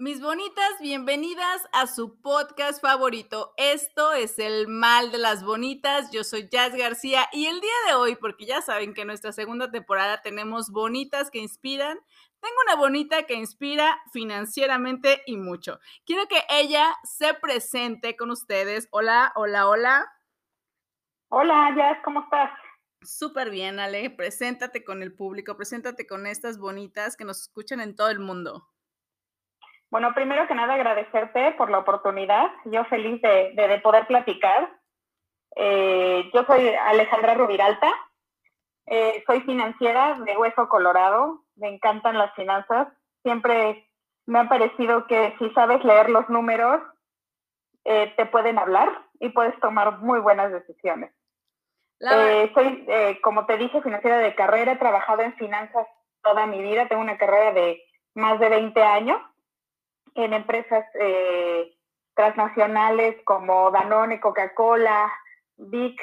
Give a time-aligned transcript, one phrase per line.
[0.00, 3.52] Mis bonitas, bienvenidas a su podcast favorito.
[3.58, 6.10] Esto es El Mal de las Bonitas.
[6.10, 9.32] Yo soy Jazz García y el día de hoy, porque ya saben que en nuestra
[9.32, 11.98] segunda temporada tenemos bonitas que inspiran,
[12.40, 15.78] tengo una bonita que inspira financieramente y mucho.
[16.06, 18.88] Quiero que ella se presente con ustedes.
[18.92, 20.10] Hola, hola, hola.
[21.28, 22.50] Hola, Jazz, ¿cómo estás?
[23.02, 24.08] Súper bien, Ale.
[24.08, 28.66] Preséntate con el público, preséntate con estas bonitas que nos escuchan en todo el mundo.
[29.90, 32.48] Bueno, primero que nada agradecerte por la oportunidad.
[32.66, 34.70] Yo feliz de, poder platicar.
[35.56, 37.90] Eh, yo soy Alejandra Rubiralta.
[38.86, 41.44] Eh, soy financiera de Hueso Colorado.
[41.56, 42.86] Me encantan las finanzas.
[43.24, 43.88] Siempre
[44.26, 46.80] me ha parecido que si sabes leer los números,
[47.84, 51.12] eh, te pueden hablar y puedes tomar muy buenas decisiones.
[51.98, 52.86] soy,
[53.22, 54.72] como te dije, financiera de carrera.
[54.72, 55.88] He trabajado en finanzas
[56.22, 56.86] toda mi vida.
[56.86, 57.82] Tengo una carrera de
[58.14, 59.20] más de 20 años
[60.14, 61.74] en empresas eh,
[62.14, 65.10] transnacionales como Danone, Coca-Cola,
[65.56, 66.00] Vic,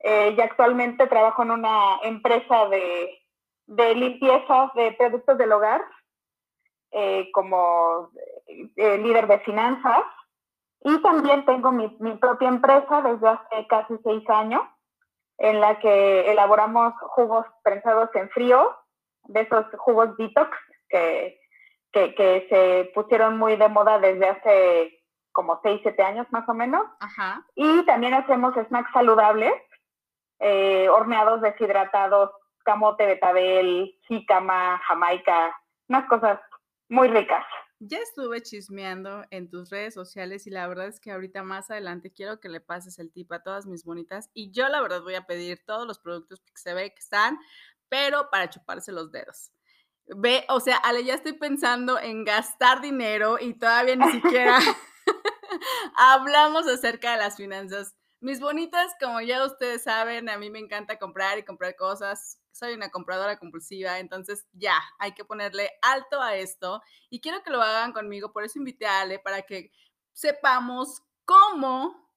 [0.00, 3.18] eh, y actualmente trabajo en una empresa de,
[3.66, 5.82] de limpieza de productos del hogar
[6.92, 8.10] eh, como
[8.76, 10.02] líder de finanzas.
[10.82, 14.62] Y también tengo mi, mi, propia empresa desde hace casi seis años,
[15.36, 18.74] en la que elaboramos jugos prensados en frío,
[19.24, 20.56] de esos jugos detox
[20.88, 21.39] que
[21.92, 26.86] que, se pusieron muy de moda desde hace como 6, 7 años más o menos.
[27.54, 29.54] Y también hacemos snacks saludables,
[30.40, 32.30] eh, horneados deshidratados,
[32.64, 35.56] camote, betabel, jícama, jamaica,
[35.88, 36.40] unas cosas
[36.88, 37.44] muy ricas.
[37.82, 42.12] Ya estuve chismeando en tus redes sociales y la verdad es que ahorita más adelante
[42.12, 45.14] quiero que le pases el tip a todas mis bonitas y yo la verdad voy
[45.14, 47.38] a pedir todos los productos que se ve que están,
[47.88, 49.50] pero para chuparse los dedos.
[50.16, 54.58] Ve, o sea, Ale, ya estoy pensando en gastar dinero y todavía ni siquiera
[55.96, 57.94] hablamos acerca de las finanzas.
[58.20, 62.40] Mis bonitas, como ya ustedes saben, a mí me encanta comprar y comprar cosas.
[62.50, 66.82] Soy una compradora compulsiva, entonces ya, hay que ponerle alto a esto.
[67.08, 69.70] Y quiero que lo hagan conmigo, por eso invité a Ale para que
[70.12, 72.10] sepamos cómo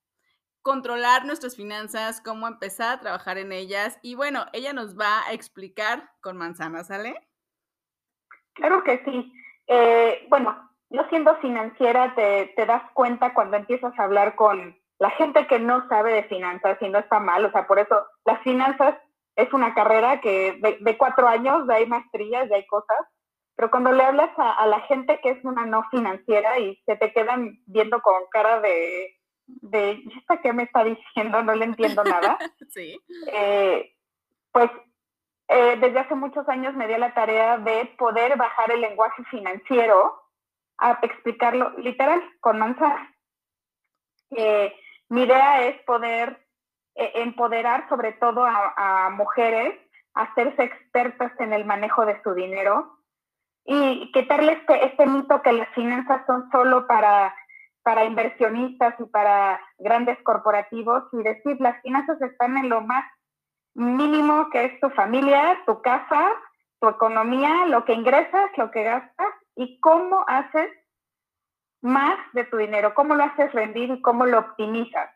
[0.63, 3.99] controlar nuestras finanzas, cómo empezar a trabajar en ellas.
[4.01, 7.15] Y bueno, ella nos va a explicar con manzanas, ¿sale?
[8.53, 9.33] Claro que sí.
[9.67, 15.09] Eh, bueno, yo siendo financiera te, te, das cuenta cuando empiezas a hablar con la
[15.11, 17.43] gente que no sabe de finanzas y no está mal.
[17.45, 18.95] O sea, por eso las finanzas
[19.35, 22.97] es una carrera que de, cuatro años, de hay maestrías, de hay cosas.
[23.55, 27.13] Pero cuando le hablas a, la gente que es una no financiera y se te
[27.13, 29.15] quedan viendo con cara de,
[29.45, 31.43] de ¿esta qué me está diciendo?
[31.43, 32.37] No le entiendo nada.
[32.69, 32.99] sí.
[33.31, 33.95] Eh,
[34.51, 34.69] pues
[35.53, 40.19] eh, desde hace muchos años me dio la tarea de poder bajar el lenguaje financiero
[40.79, 43.07] a explicarlo literal, con manzanas.
[44.31, 44.75] Eh,
[45.09, 46.43] mi idea es poder
[46.95, 49.79] eh, empoderar sobre todo a, mujeres
[50.15, 52.97] a hacerse expertas en el manejo de su dinero
[53.63, 57.35] y quitarle este, este mito que las finanzas son solo para,
[57.83, 63.05] para inversionistas y para grandes corporativos y decir las finanzas están en lo más
[63.75, 66.29] mínimo que es tu familia, tu casa,
[66.79, 70.69] tu economía, lo que ingresas, lo que gastas y cómo haces
[71.81, 75.09] más de tu dinero, cómo lo haces rendir y cómo lo optimizas.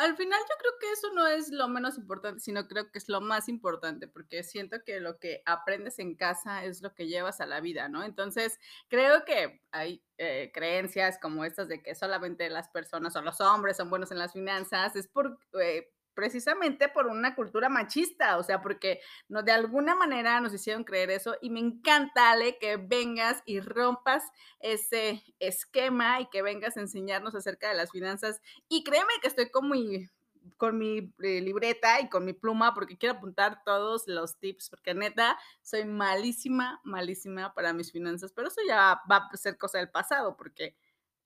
[0.00, 3.10] Al final yo creo que eso no es lo menos importante, sino creo que es
[3.10, 7.42] lo más importante, porque siento que lo que aprendes en casa es lo que llevas
[7.42, 8.02] a la vida, ¿no?
[8.02, 8.58] Entonces,
[8.88, 13.76] creo que hay eh, creencias como estas de que solamente las personas o los hombres
[13.76, 18.60] son buenos en las finanzas, es por, eh, precisamente por una cultura machista, o sea,
[18.60, 23.42] porque no, de alguna manera nos hicieron creer eso y me encanta, Ale, que vengas
[23.46, 24.24] y rompas
[24.60, 28.40] ese esquema y que vengas a enseñarnos acerca de las finanzas.
[28.68, 30.08] Y créeme que estoy con mi,
[30.56, 34.94] con mi eh, libreta y con mi pluma porque quiero apuntar todos los tips, porque
[34.94, 39.90] neta, soy malísima, malísima para mis finanzas, pero eso ya va a ser cosa del
[39.90, 40.76] pasado, porque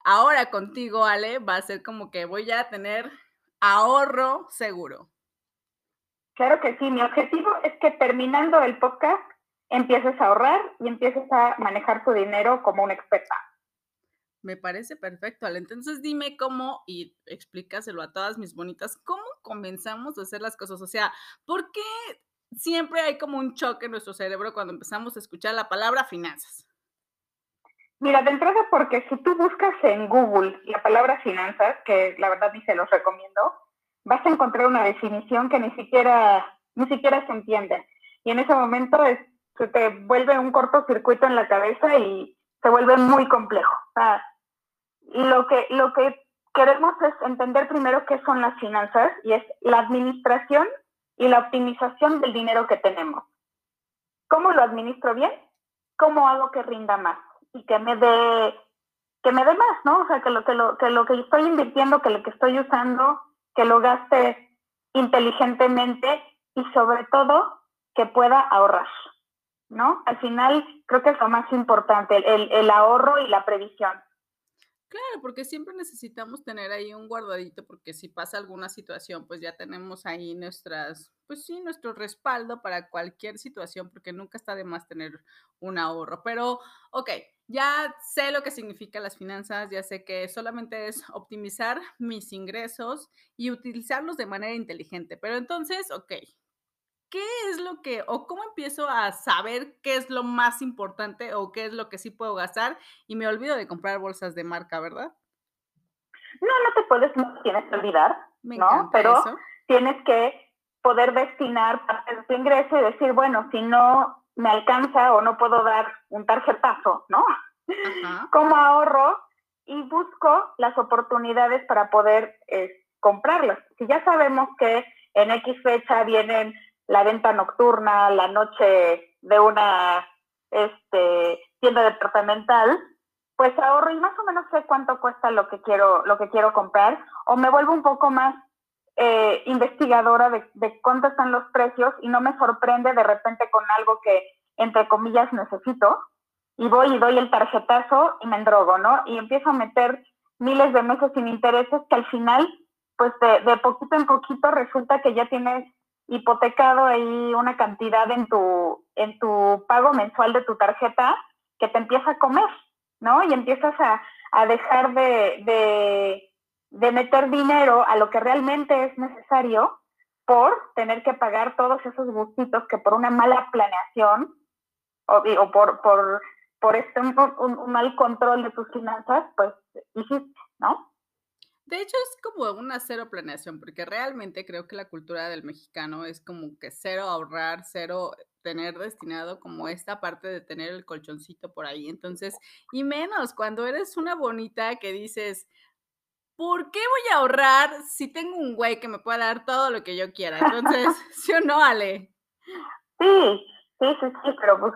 [0.05, 3.11] ahora contigo, Ale, va a ser como que voy a tener
[3.61, 5.11] ahorro seguro.
[6.35, 9.23] Claro que sí, mi objetivo es que terminando el podcast
[9.71, 13.35] empieces a ahorrar y empieces a manejar tu dinero como una experta.
[14.43, 15.59] Me parece perfecto, Ale.
[15.59, 20.83] Entonces dime cómo, y explícaselo a todas mis bonitas, cómo comenzamos a hacer las cosas.
[20.83, 21.13] O sea,
[21.47, 21.81] ¿por qué
[22.57, 26.67] siempre hay como un choque en nuestro cerebro cuando empezamos a escuchar la palabra finanzas?
[28.05, 32.53] Mira, de entrada porque si tú buscas en Google la palabra finanzas, que la verdad
[32.53, 33.41] ni se los recomiendo,
[34.05, 37.89] vas a encontrar una definición que ni siquiera, ni siquiera se entiende.
[38.23, 39.19] Y en ese momento es,
[39.57, 43.73] se te vuelve un cortocircuito en la cabeza y se vuelve muy complejo.
[43.73, 44.23] O sea,
[45.15, 49.79] lo que, lo que queremos es entender primero qué son las finanzas y es la
[49.79, 50.69] administración
[51.17, 53.25] y la optimización del dinero que tenemos.
[54.29, 55.33] ¿Cómo lo administro bien?
[55.97, 57.17] ¿Cómo hago que rinda más?
[57.55, 58.55] Y que me dé
[59.23, 60.01] que me dé más, ¿no?
[60.01, 62.59] O sea, que lo que lo que lo que estoy invirtiendo, que lo que estoy
[62.59, 63.21] usando,
[63.55, 64.59] que lo gaste
[64.93, 66.23] inteligentemente
[66.55, 67.61] y sobre todo
[67.95, 68.87] que pueda ahorrar,
[69.71, 70.03] ¿no?
[70.05, 74.03] Al final creo que es lo más importante, el, el ahorro y la previsión.
[74.95, 79.57] Claro, porque siempre necesitamos tener ahí un guardadito, porque si pasa alguna situación, pues ya
[79.57, 84.87] tenemos ahí nuestras, pues sí, nuestro respaldo para cualquier situación, porque nunca está de más
[84.87, 85.25] tener
[85.59, 86.23] un ahorro.
[86.23, 86.61] Pero,
[86.93, 87.11] ok,
[87.49, 93.11] ya sé lo que significa las finanzas, ya sé que solamente es optimizar mis ingresos
[93.37, 95.17] y utilizarlos de manera inteligente.
[95.17, 96.13] Pero entonces, ok,
[97.15, 101.53] ¿qué es lo que, o cómo empiezo a saber qué es lo más importante o
[101.53, 102.77] qué es lo que sí puedo gastar
[103.07, 105.15] y me olvido de comprar bolsas de marca, ¿verdad?
[106.41, 108.91] No, no te puedes, no tienes que olvidar, ¿no?
[108.91, 109.23] Pero
[109.69, 110.51] tienes que
[110.83, 115.39] poder destinar parte de tu ingreso y decir, bueno, si no me alcanza o no
[115.39, 117.25] puedo dar un tarjetazo, ¿no?
[118.33, 119.21] Como ahorro
[119.67, 123.61] y busco las oportunidades para poder eh, comprarlas.
[123.79, 124.85] Si ya sabemos que
[125.15, 126.55] en X fecha vienen
[126.87, 130.07] la venta nocturna, la noche de una
[130.51, 132.79] este, tienda departamental,
[133.37, 136.53] pues ahorro y más o menos sé cuánto cuesta lo que quiero, lo que quiero
[136.53, 138.35] comprar, o me vuelvo un poco más
[138.97, 143.65] eh, investigadora de, de cuánto están los precios y no me sorprende de repente con
[143.79, 144.23] algo que,
[144.57, 145.99] entre comillas, necesito,
[146.57, 149.03] y voy y doy el tarjetazo y me endrogo, ¿no?
[149.07, 150.05] Y empiezo a meter
[150.39, 152.47] miles de meses sin intereses que al final,
[152.97, 155.74] pues de, de poquito en poquito resulta que ya tienes
[156.09, 161.17] hipotecado ahí una cantidad en tu, en tu pago mensual de tu tarjeta
[161.59, 162.49] que te empieza a comer,
[163.01, 163.23] ¿no?
[163.25, 164.03] Y empiezas a,
[164.33, 166.31] a dejar de, de,
[166.71, 169.79] de, meter dinero a lo que realmente es necesario
[170.27, 174.35] por tener que pagar todos esos gustitos que por una mala planeación
[175.07, 176.23] o, o por, por,
[176.61, 179.53] por este, un, un mal control de tus finanzas, pues
[179.95, 180.94] hiciste, ¿no?
[181.67, 186.05] De hecho, es como una cero planeación, porque realmente creo que la cultura del mexicano
[186.05, 188.13] es como que cero ahorrar, cero
[188.43, 191.89] tener destinado como esta parte de tener el colchoncito por ahí.
[191.89, 192.37] Entonces,
[192.73, 195.49] y menos cuando eres una bonita que dices,
[196.37, 199.83] ¿por qué voy a ahorrar si tengo un güey que me pueda dar todo lo
[199.83, 200.39] que yo quiera?
[200.39, 202.13] Entonces, ¿sí o no, Ale?
[203.01, 203.47] Sí,
[203.81, 204.73] sí, sí, sí, pero pues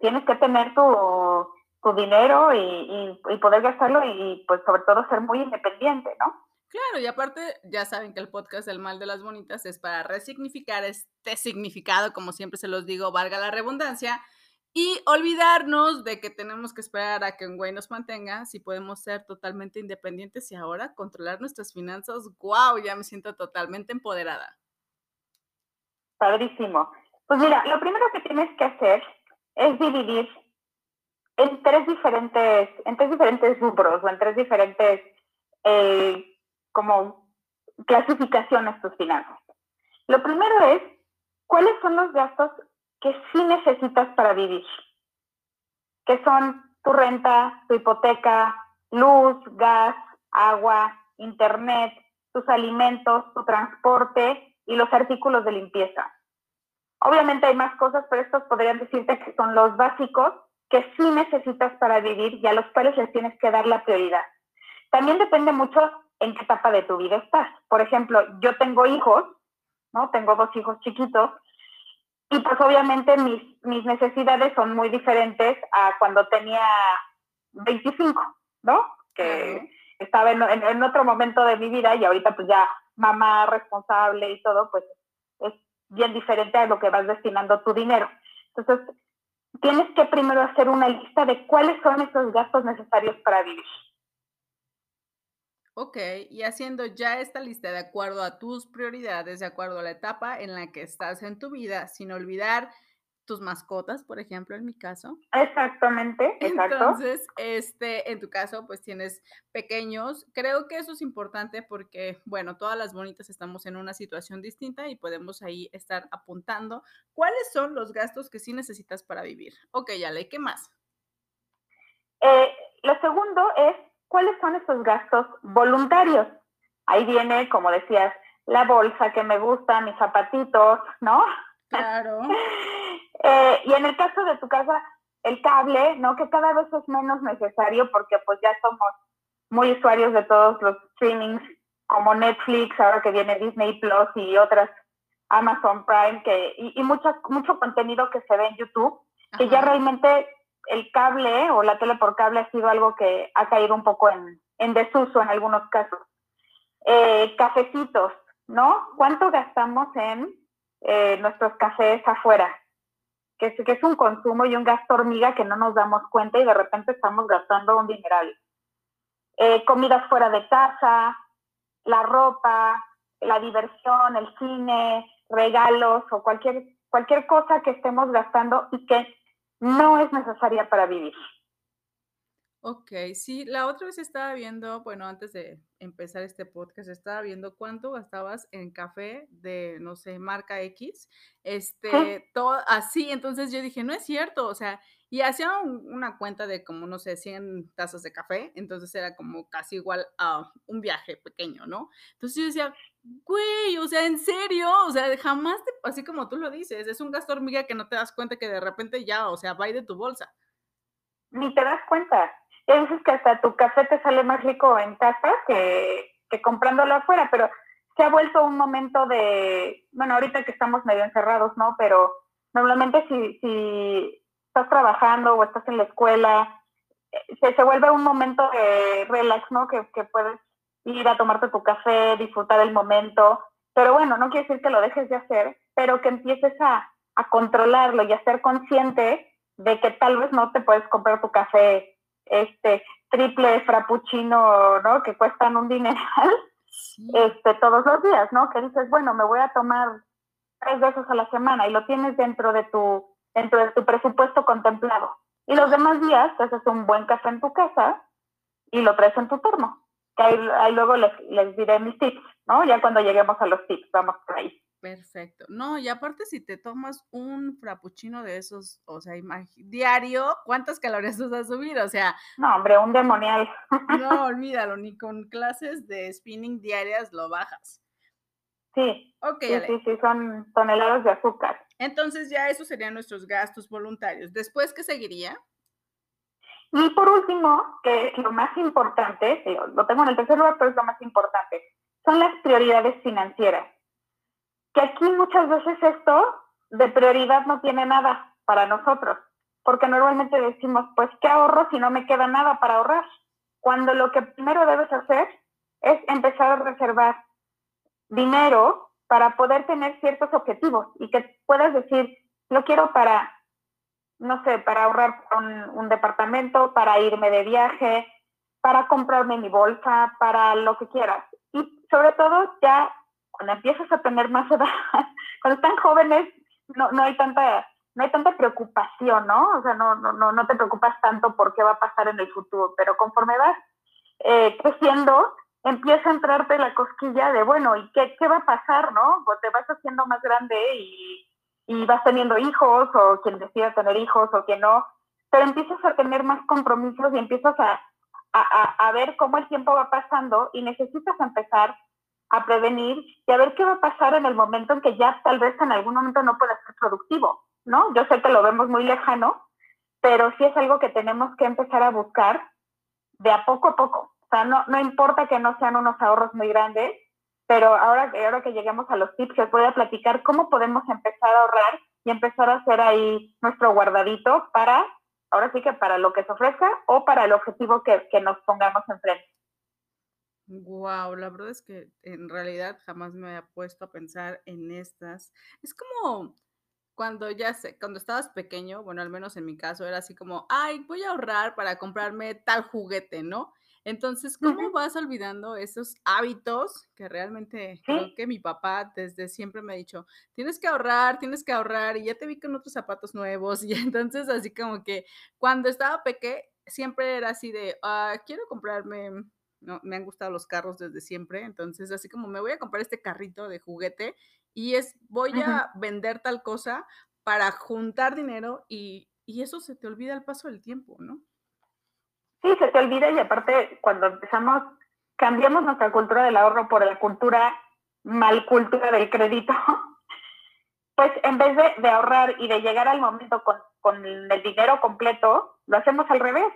[0.00, 1.53] tienes que tener tu
[1.84, 6.34] tu dinero y, y, poder gastarlo y pues sobre todo ser muy independiente, ¿no?
[6.68, 10.02] Claro, y aparte ya saben que el podcast El Mal de las Bonitas es para
[10.02, 14.20] resignificar este significado, como siempre se los digo, valga la redundancia,
[14.72, 19.04] y olvidarnos de que tenemos que esperar a que un güey nos mantenga, si podemos
[19.04, 24.58] ser totalmente independientes y ahora controlar nuestras finanzas, wow, ya me siento totalmente empoderada.
[26.18, 26.90] Padrísimo.
[27.28, 29.02] Pues mira, lo primero que tienes que hacer
[29.54, 30.28] es dividir
[31.36, 35.00] en tres diferentes, en tres diferentes rubros o en tres diferentes
[35.64, 36.38] eh,
[36.72, 37.28] como
[37.86, 39.38] clasificaciones tus finanzas.
[40.06, 40.82] Lo primero es,
[41.46, 42.50] ¿cuáles son los gastos
[43.00, 44.64] que sí necesitas para vivir?
[46.06, 48.54] Que son tu renta, tu hipoteca,
[48.90, 49.96] luz, gas,
[50.30, 51.92] agua, internet,
[52.32, 56.12] tus alimentos, tu transporte y los artículos de limpieza.
[57.00, 60.32] Obviamente hay más cosas, pero estos podrían decirte que son los básicos
[60.74, 64.22] que sí necesitas para vivir y a los cuales les tienes que dar la prioridad.
[64.90, 65.78] También depende mucho
[66.18, 67.46] en qué etapa de tu vida estás.
[67.68, 69.22] Por ejemplo, yo tengo hijos,
[69.92, 70.10] ¿no?
[70.10, 71.30] Tengo dos hijos chiquitos
[72.28, 76.66] y pues obviamente mis, mis necesidades son muy diferentes a cuando tenía
[77.52, 78.20] 25,
[78.62, 78.84] ¿no?
[79.14, 84.28] Que estaba en, en, otro momento de mi vida y ahorita pues ya mamá responsable
[84.32, 84.82] y todo, pues
[85.38, 85.52] es
[85.90, 88.10] bien diferente a lo que vas destinando tu dinero.
[88.56, 88.96] Entonces,
[89.60, 93.64] tienes que primero hacer una lista de cuáles son esos gastos necesarios para vivir.
[95.76, 95.98] Ok,
[96.30, 100.40] y haciendo ya esta lista de acuerdo a tus prioridades, de acuerdo a la etapa
[100.40, 102.70] en la que estás en tu vida, sin olvidar
[103.26, 105.18] tus mascotas, por ejemplo, en mi caso.
[105.32, 106.74] Exactamente, exacto.
[106.74, 110.26] Entonces, este, en tu caso, pues tienes pequeños.
[110.34, 114.88] Creo que eso es importante porque, bueno, todas las bonitas estamos en una situación distinta
[114.88, 119.54] y podemos ahí estar apuntando cuáles son los gastos que sí necesitas para vivir.
[119.70, 120.70] Ok, ya le, ¿qué más?
[122.20, 122.52] Eh,
[122.82, 123.76] lo segundo es,
[124.08, 126.26] ¿cuáles son estos gastos voluntarios?
[126.86, 128.12] Ahí viene, como decías,
[128.46, 131.24] la bolsa que me gusta, mis zapatitos, ¿no?
[131.68, 132.20] Claro.
[133.26, 134.82] Eh, y en el caso de tu casa,
[135.22, 136.14] el cable, ¿no?
[136.14, 138.92] Que cada vez es menos necesario porque pues ya somos
[139.50, 141.42] muy usuarios de todos los streamings
[141.86, 144.68] como Netflix, ahora que viene Disney Plus y otras
[145.30, 149.00] Amazon Prime, que, y, mucho, mucho contenido que se ve en YouTube,
[149.38, 150.28] que ya realmente
[150.66, 154.10] el cable o la tele por cable ha sido algo que ha caído un poco
[154.10, 155.98] en, en desuso en algunos casos.
[156.84, 158.12] Eh, cafecitos,
[158.48, 158.86] ¿no?
[158.98, 160.28] ¿Cuánto gastamos en
[160.82, 162.54] eh, nuestros cafés afuera?
[163.52, 166.54] Que es, un consumo y un gasto hormiga que no nos damos cuenta y de
[166.54, 168.34] repente estamos gastando un dineral.
[169.36, 171.16] Eh, comidas fuera de casa,
[171.84, 172.82] la ropa,
[173.20, 179.14] la diversión, el cine, regalos o cualquier, cualquier cosa que estemos gastando y que
[179.60, 181.14] no es necesaria para vivir.
[182.66, 187.56] Ok, sí, la otra vez estaba viendo, bueno, antes de empezar este podcast, estaba viendo
[187.56, 191.10] cuánto gastabas en café de, no sé, marca X,
[191.42, 194.80] este, todo así, entonces yo dije, no es cierto, o sea,
[195.10, 199.50] y hacía una cuenta de como, no sé, 100 tazas de café, entonces era como
[199.50, 201.90] casi igual a un viaje pequeño, ¿no?
[202.14, 206.38] Entonces yo decía, güey, o sea, en serio, o sea, jamás, te, así como tú
[206.38, 209.28] lo dices, es un gasto hormiga que no te das cuenta que de repente ya,
[209.28, 210.32] o sea, va de tu bolsa.
[211.30, 212.32] Ni te das cuenta
[212.66, 216.94] ya dices que hasta tu café te sale más rico en casa que, que comprándolo
[216.94, 217.50] afuera, pero
[217.96, 221.74] se ha vuelto un momento de, bueno, ahorita que estamos medio encerrados, ¿no?
[221.78, 222.12] Pero
[222.52, 226.62] normalmente si, si estás trabajando o estás en la escuela,
[227.12, 229.68] eh, se, se vuelve un momento de relax, ¿no?
[229.68, 230.40] Que, que puedes
[230.84, 233.40] ir a tomarte tu café, disfrutar el momento,
[233.74, 237.28] pero bueno, no quiere decir que lo dejes de hacer, pero que empieces a, a
[237.28, 241.93] controlarlo y a ser consciente de que tal vez no te puedes comprar tu café
[242.26, 245.02] este triple frappuccino, ¿no?
[245.02, 246.30] Que cuestan un dineral,
[247.14, 248.50] este, todos los días, ¿no?
[248.50, 249.88] Que dices, bueno, me voy a tomar
[250.60, 253.04] tres veces a la semana y lo tienes dentro de tu,
[253.34, 255.16] dentro de tu presupuesto contemplado.
[255.46, 258.02] Y los demás días te haces un buen café en tu casa
[258.70, 259.78] y lo traes en tu termo.
[260.16, 262.64] Que ahí, luego les, les diré mis tips, ¿no?
[262.64, 264.63] Ya cuando lleguemos a los tips, vamos por ahí.
[264.84, 265.46] Perfecto.
[265.48, 269.14] No, y aparte si te tomas un frappuccino de esos, o sea,
[269.56, 271.78] diario, ¿cuántas calorías vas a subir?
[271.78, 272.14] O sea...
[272.36, 273.48] No, hombre, un demonial.
[273.98, 277.82] No, olvídalo, ni con clases de spinning diarias lo bajas.
[278.74, 279.16] Sí.
[279.20, 281.58] Ok, sí, sí, sí, son toneladas de azúcar.
[281.78, 284.34] Entonces ya esos serían nuestros gastos voluntarios.
[284.34, 285.34] Después, ¿qué seguiría?
[286.72, 290.72] Y por último, que es lo más importante, lo tengo en el tercer lugar, pero
[290.72, 291.62] es lo más importante,
[292.04, 293.73] son las prioridades financieras
[294.74, 299.16] que aquí muchas veces esto de prioridad no tiene nada para nosotros,
[299.62, 303.04] porque normalmente decimos, pues, ¿qué ahorro si no me queda nada para ahorrar?
[303.60, 305.28] Cuando lo que primero debes hacer
[305.80, 307.24] es empezar a reservar
[308.08, 312.18] dinero para poder tener ciertos objetivos y que puedas decir,
[312.50, 313.32] lo quiero para,
[314.18, 318.06] no sé, para ahorrar un, un departamento, para irme de viaje,
[318.60, 321.24] para comprarme mi bolsa, para lo que quieras.
[321.52, 322.92] Y sobre todo ya
[323.36, 324.66] cuando empiezas a tener más edad,
[325.42, 326.28] cuando están jóvenes,
[326.68, 329.58] no, no hay tanta no hay tanta preocupación, ¿no?
[329.58, 332.28] O sea, no, no, no, te preocupas tanto por qué va a pasar en el
[332.32, 333.56] futuro, pero conforme vas
[334.18, 338.92] eh, creciendo, empieza a entrarte la cosquilla de, bueno, ¿y qué, qué va a pasar,
[338.92, 339.22] no?
[339.24, 341.28] Pues te vas haciendo más grande y,
[341.68, 344.84] y vas teniendo hijos, o quien decida tener hijos, o quien no,
[345.30, 347.80] pero empiezas a tener más compromisos y empiezas a,
[348.32, 351.76] a, a ver cómo el tiempo va pasando y necesitas empezar
[352.36, 355.20] a prevenir y a ver qué va a pasar en el momento en que ya
[355.22, 357.92] tal vez en algún momento no pueda ser productivo, ¿no?
[357.94, 359.42] Yo sé que lo vemos muy lejano,
[360.00, 362.46] pero sí es algo que tenemos que empezar a buscar
[363.18, 364.12] de a poco a poco.
[364.20, 366.92] O sea, no, no importa que no sean unos ahorros muy grandes,
[367.46, 371.30] pero ahora, ahora que lleguemos a los tips, les voy a platicar cómo podemos empezar
[371.34, 374.84] a ahorrar y empezar a hacer ahí nuestro guardadito para,
[375.30, 378.38] ahora sí que para lo que se ofrezca o para el objetivo que, que nos
[378.40, 379.33] pongamos enfrente.
[380.46, 385.32] Wow, la verdad es que en realidad jamás me había puesto a pensar en estas.
[385.62, 386.34] Es como
[386.94, 390.46] cuando ya sé, cuando estabas pequeño, bueno, al menos en mi caso era así como,
[390.50, 393.54] ay, voy a ahorrar para comprarme tal juguete, ¿no?
[393.84, 399.74] Entonces, ¿cómo vas olvidando esos hábitos que realmente creo que mi papá desde siempre me
[399.74, 403.14] ha dicho, tienes que ahorrar, tienes que ahorrar y ya te vi con otros zapatos
[403.14, 405.06] nuevos y entonces así como que
[405.38, 409.10] cuando estaba peque siempre era así de, ah, quiero comprarme,
[409.64, 412.82] no, me han gustado los carros desde siempre, entonces así como me voy a comprar
[412.82, 414.16] este carrito de juguete
[414.52, 416.86] y es, voy a vender tal cosa
[417.24, 421.20] para juntar dinero y, y eso se te olvida al paso del tiempo, ¿no?
[422.42, 424.62] Sí, se te olvida y aparte cuando empezamos,
[425.16, 427.54] cambiamos nuestra cultura del ahorro por la cultura
[428.04, 429.54] mal cultura del crédito,
[430.94, 435.58] pues en vez de, ahorrar y de llegar al momento con, con, el dinero completo,
[435.66, 436.52] lo hacemos al revés.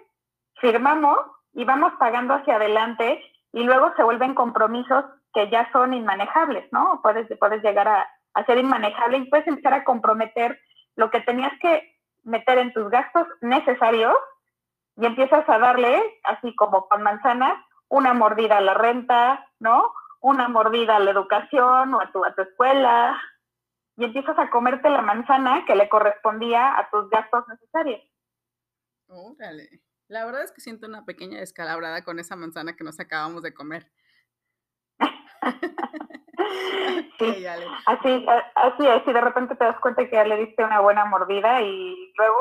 [0.60, 1.18] Firmamos
[1.52, 7.00] y vamos pagando hacia adelante y luego se vuelven compromisos que ya son inmanejables, ¿no?
[7.02, 10.58] Puedes, puedes llegar a, a ser inmanejable y puedes empezar a comprometer
[10.96, 14.14] lo que tenías que meter en tus gastos necesarios
[14.96, 17.54] y empiezas a darle, así como con manzanas,
[17.88, 19.92] una mordida a la renta, ¿no?
[20.20, 23.18] Una mordida a la educación o a tu, a tu escuela,
[23.98, 28.00] y empiezas a comerte la manzana que le correspondía a tus gastos necesarios.
[29.08, 29.80] Órale.
[30.08, 33.54] La verdad es que siento una pequeña descalabrada con esa manzana que nos acabamos de
[33.54, 33.90] comer.
[37.18, 37.46] sí,
[37.86, 41.04] así, así es, y de repente te das cuenta que ya le diste una buena
[41.04, 42.38] mordida y luego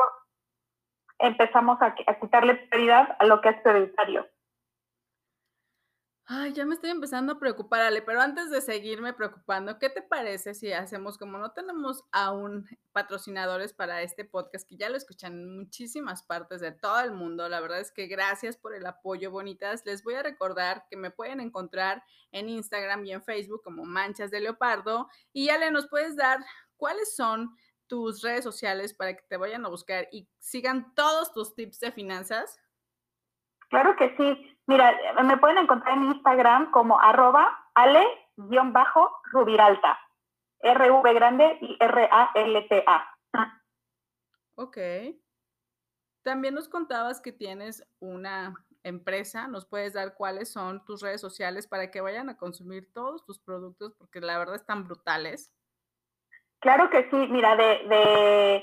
[1.18, 4.26] empezamos a, quitarle prioridad a lo que es prioritario.
[6.30, 10.02] Ay, ya me estoy empezando a preocupar, Ale, pero antes de seguirme preocupando, ¿qué te
[10.02, 15.32] parece si hacemos como no tenemos aún patrocinadores para este podcast, que ya lo escuchan
[15.32, 17.48] en muchísimas partes de todo el mundo?
[17.48, 19.86] La verdad es que gracias por el apoyo, bonitas.
[19.86, 24.30] Les voy a recordar que me pueden encontrar en Instagram y en Facebook como Manchas
[24.30, 25.08] de Leopardo.
[25.32, 26.40] Y Ale, ¿nos puedes dar
[26.76, 27.56] cuáles son
[27.86, 31.90] tus redes sociales para que te vayan a buscar y sigan todos tus tips de
[31.90, 32.60] finanzas?
[33.70, 34.57] Claro que sí.
[34.68, 39.98] Mira, me pueden encontrar en Instagram como arroba ale-rubiralta.
[40.60, 43.16] R-V grande y R-A-L-T-A.
[44.56, 44.76] Ok.
[46.22, 49.48] También nos contabas que tienes una empresa.
[49.48, 53.38] ¿Nos puedes dar cuáles son tus redes sociales para que vayan a consumir todos tus
[53.38, 53.94] productos?
[53.94, 55.50] Porque la verdad están brutales.
[56.60, 58.62] Claro que sí, mira, de,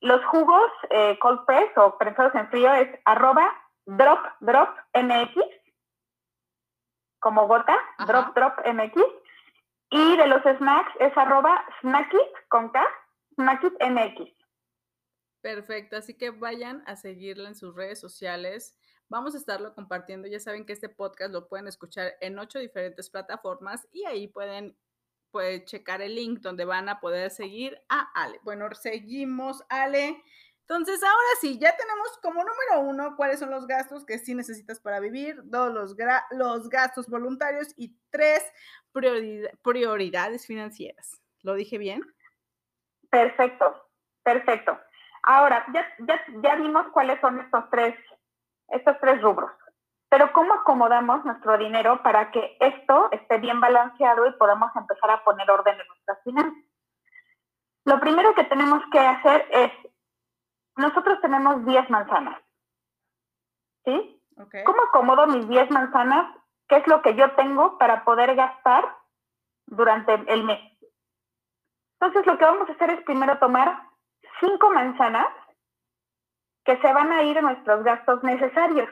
[0.00, 5.34] los jugos eh, cold press o prensados en frío es arroba drop drop mx,
[7.20, 8.94] como gota, drop drop mx.
[9.90, 12.82] Y de los snacks es arroba snackit con K,
[13.34, 14.32] snackit mx.
[15.42, 18.78] Perfecto, así que vayan a seguirla en sus redes sociales.
[19.08, 20.28] Vamos a estarlo compartiendo.
[20.28, 24.76] Ya saben que este podcast lo pueden escuchar en ocho diferentes plataformas y ahí pueden
[25.32, 28.38] puede checar el link donde van a poder seguir a Ale.
[28.44, 30.22] Bueno, seguimos, Ale.
[30.72, 34.80] Entonces, ahora sí, ya tenemos como número uno cuáles son los gastos que sí necesitas
[34.80, 35.94] para vivir, dos, los,
[36.30, 38.42] los gastos voluntarios y tres,
[39.62, 41.20] prioridades financieras.
[41.42, 42.00] ¿Lo dije bien?
[43.10, 43.86] Perfecto,
[44.22, 44.78] perfecto.
[45.24, 47.94] Ahora, ya, ya, ya vimos cuáles son estos tres,
[48.68, 49.50] estos tres rubros.
[50.08, 55.22] Pero ¿cómo acomodamos nuestro dinero para que esto esté bien balanceado y podamos empezar a
[55.22, 56.64] poner orden en nuestras finanzas?
[57.84, 59.72] Lo primero que tenemos que hacer es,
[60.76, 62.40] nosotros tenemos 10 manzanas.
[63.84, 64.22] ¿Sí?
[64.64, 66.34] ¿Cómo acomodo mis 10 manzanas?
[66.68, 68.96] ¿Qué es lo que yo tengo para poder gastar
[69.66, 70.60] durante el mes?
[72.00, 73.82] Entonces lo que vamos a hacer es primero tomar
[74.40, 75.28] 5 manzanas
[76.64, 78.88] que se van a ir a nuestros gastos necesarios.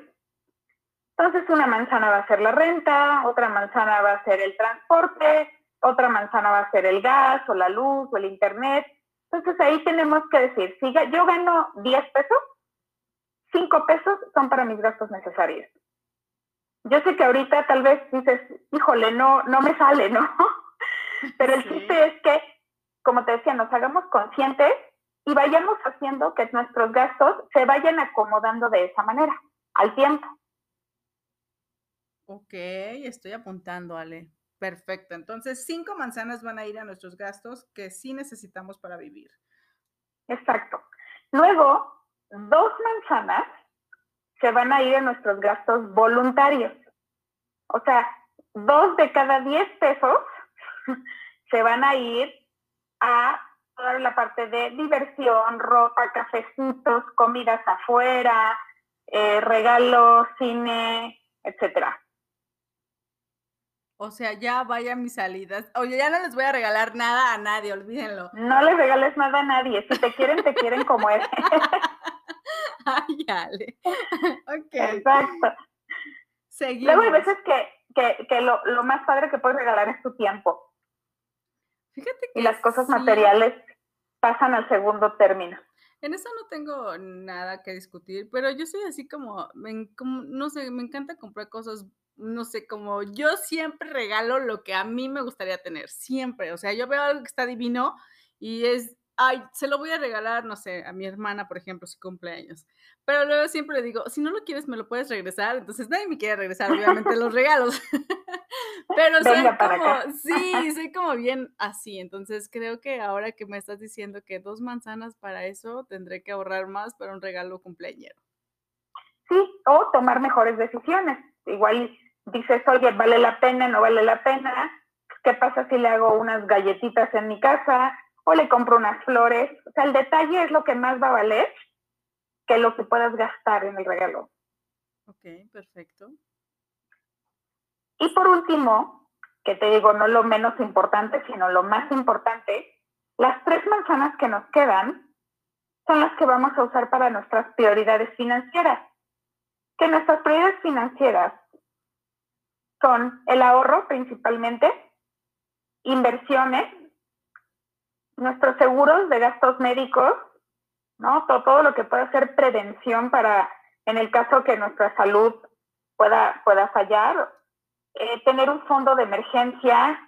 [1.16, 5.50] Entonces una manzana va a ser la renta, otra manzana va a ser el transporte,
[5.80, 8.86] otra manzana va a ser el gas o la luz o el internet.
[9.32, 12.38] Entonces ahí tenemos que decir, si yo gano 10 pesos,
[13.52, 15.68] 5 pesos son para mis gastos necesarios.
[16.84, 18.40] Yo sé que ahorita tal vez dices,
[18.72, 20.20] híjole, no, no me sale, ¿no?
[21.38, 22.42] Pero el chiste es que,
[23.02, 24.72] como te decía, nos hagamos conscientes
[25.26, 29.38] y vayamos haciendo que nuestros gastos se vayan acomodando de esa manera,
[29.74, 30.26] al tiempo.
[32.26, 34.30] Ok, estoy apuntando, Ale.
[34.60, 35.14] Perfecto.
[35.14, 39.30] Entonces, cinco manzanas van a ir a nuestros gastos que sí necesitamos para vivir.
[40.28, 40.82] Exacto.
[41.32, 41.90] Luego,
[42.28, 43.46] dos manzanas
[44.38, 46.74] se van a ir a nuestros gastos voluntarios.
[47.68, 48.06] O sea,
[48.52, 50.18] dos de cada diez pesos
[51.50, 52.30] se van a ir
[53.00, 53.40] a
[53.74, 58.58] toda la parte de diversión, ropa, cafecitos, comidas afuera,
[59.06, 61.98] eh, regalos, cine, etcétera.
[64.02, 65.70] O sea, ya vaya mis salidas.
[65.74, 68.30] Oye, ya no les voy a regalar nada a nadie, olvídenlo.
[68.32, 69.86] No les regales nada a nadie.
[69.90, 71.22] Si te quieren, te quieren como es.
[72.86, 73.78] Ay, Ale.
[74.56, 74.72] Ok.
[74.72, 75.52] Exacto.
[76.48, 76.94] Seguimos.
[76.96, 80.72] Luego hay veces que, que, lo, lo, más padre que puedes regalar es tu tiempo.
[81.92, 83.52] Fíjate que y las cosas materiales
[84.18, 85.58] pasan al segundo término.
[86.00, 89.50] En eso no tengo nada que discutir, pero yo soy así como,
[89.98, 91.84] como, no sé, me encanta comprar cosas,
[92.20, 96.52] no sé, como yo siempre regalo lo que a mí me gustaría tener, siempre.
[96.52, 97.96] O sea, yo veo algo que está divino
[98.38, 101.86] y es, ay, se lo voy a regalar, no sé, a mi hermana, por ejemplo,
[101.86, 102.66] si cumpleaños.
[103.04, 105.56] Pero luego siempre le digo, si no lo quieres, me lo puedes regresar.
[105.56, 107.80] Entonces nadie me quiere regresar, obviamente, los regalos.
[108.96, 111.98] Pero soy como, sí, soy como bien así.
[111.98, 116.32] Entonces creo que ahora que me estás diciendo que dos manzanas para eso, tendré que
[116.32, 118.16] ahorrar más para un regalo cumpleañero.
[119.28, 121.18] Sí, o tomar mejores decisiones.
[121.46, 121.96] Igual
[122.32, 123.68] dices, oye, ¿vale la pena?
[123.68, 124.70] ¿No vale la pena?
[125.22, 127.98] ¿Qué pasa si le hago unas galletitas en mi casa?
[128.24, 129.50] ¿O le compro unas flores?
[129.66, 131.52] O sea, el detalle es lo que más va a valer
[132.46, 134.30] que lo que puedas gastar en el regalo.
[135.06, 136.08] Ok, perfecto.
[137.98, 139.08] Y por último,
[139.44, 142.74] que te digo, no lo menos importante, sino lo más importante,
[143.18, 145.06] las tres manzanas que nos quedan
[145.86, 148.80] son las que vamos a usar para nuestras prioridades financieras.
[149.76, 151.32] Que nuestras prioridades financieras
[152.80, 154.72] son el ahorro principalmente,
[155.82, 156.72] inversiones,
[158.16, 160.14] nuestros seguros de gastos médicos
[161.00, 161.24] ¿no?
[161.26, 163.50] Todo, lo que pueda ser prevención para,
[163.86, 165.34] en el caso que nuestra salud
[165.96, 167.32] pueda, pueda fallar,
[167.94, 169.98] eh, tener un fondo de emergencia.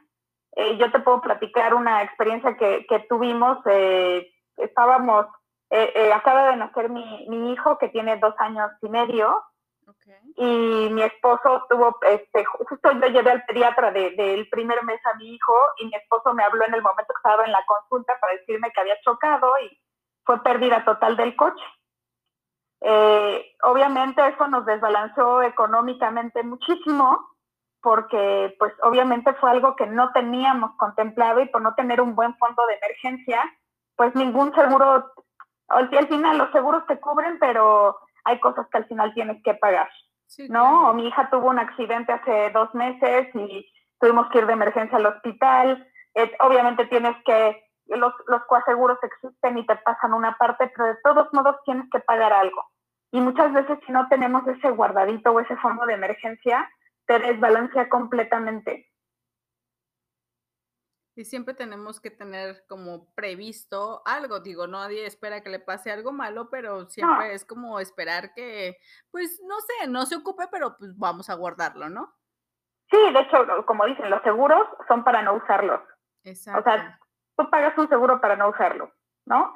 [0.54, 3.58] Eh, yo te puedo platicar una experiencia que, tuvimos.
[3.66, 5.26] Eh, estábamos,
[6.14, 9.42] acaba de nacer mi, mi, hijo que tiene dos años y medio.
[10.36, 15.16] Y mi esposo tuvo, este, justo yo llevé al pediatra del de, primer mes a
[15.16, 18.18] mi hijo y mi esposo me habló en el momento que estaba en la consulta
[18.20, 19.78] para decirme que había chocado y
[20.24, 21.64] fue pérdida total del coche.
[22.80, 27.32] Eh, obviamente eso nos desbalanceó económicamente muchísimo
[27.80, 32.36] porque pues obviamente fue algo que no teníamos contemplado y por no tener un buen
[32.38, 33.42] fondo de emergencia,
[33.96, 35.12] pues ningún seguro,
[35.68, 39.88] al final los seguros te cubren, pero hay cosas que al final tienes que pagar,
[40.48, 40.90] ¿no?
[40.90, 43.66] O mi hija tuvo un accidente hace dos meses y
[44.00, 45.86] tuvimos que ir de emergencia al hospital.
[46.14, 50.96] Eh, obviamente tienes que los, los coaseguros existen y te pasan una parte, pero de
[51.02, 52.64] todos modos tienes que pagar algo.
[53.12, 56.68] Y muchas veces si no tenemos ese guardadito o ese fondo de emergencia,
[57.06, 58.91] te desbalancea completamente.
[61.14, 66.10] Y siempre tenemos que tener como previsto algo, digo, nadie espera que le pase algo
[66.10, 68.78] malo, pero siempre es como esperar que,
[69.10, 72.14] pues, no sé, no se ocupe, pero pues vamos a guardarlo, ¿no?
[72.90, 75.80] Sí, de hecho, como dicen, los seguros son para no usarlos.
[76.24, 76.60] Exacto.
[76.60, 76.98] O sea,
[77.36, 78.90] tú pagas un seguro para no usarlo,
[79.26, 79.54] ¿no?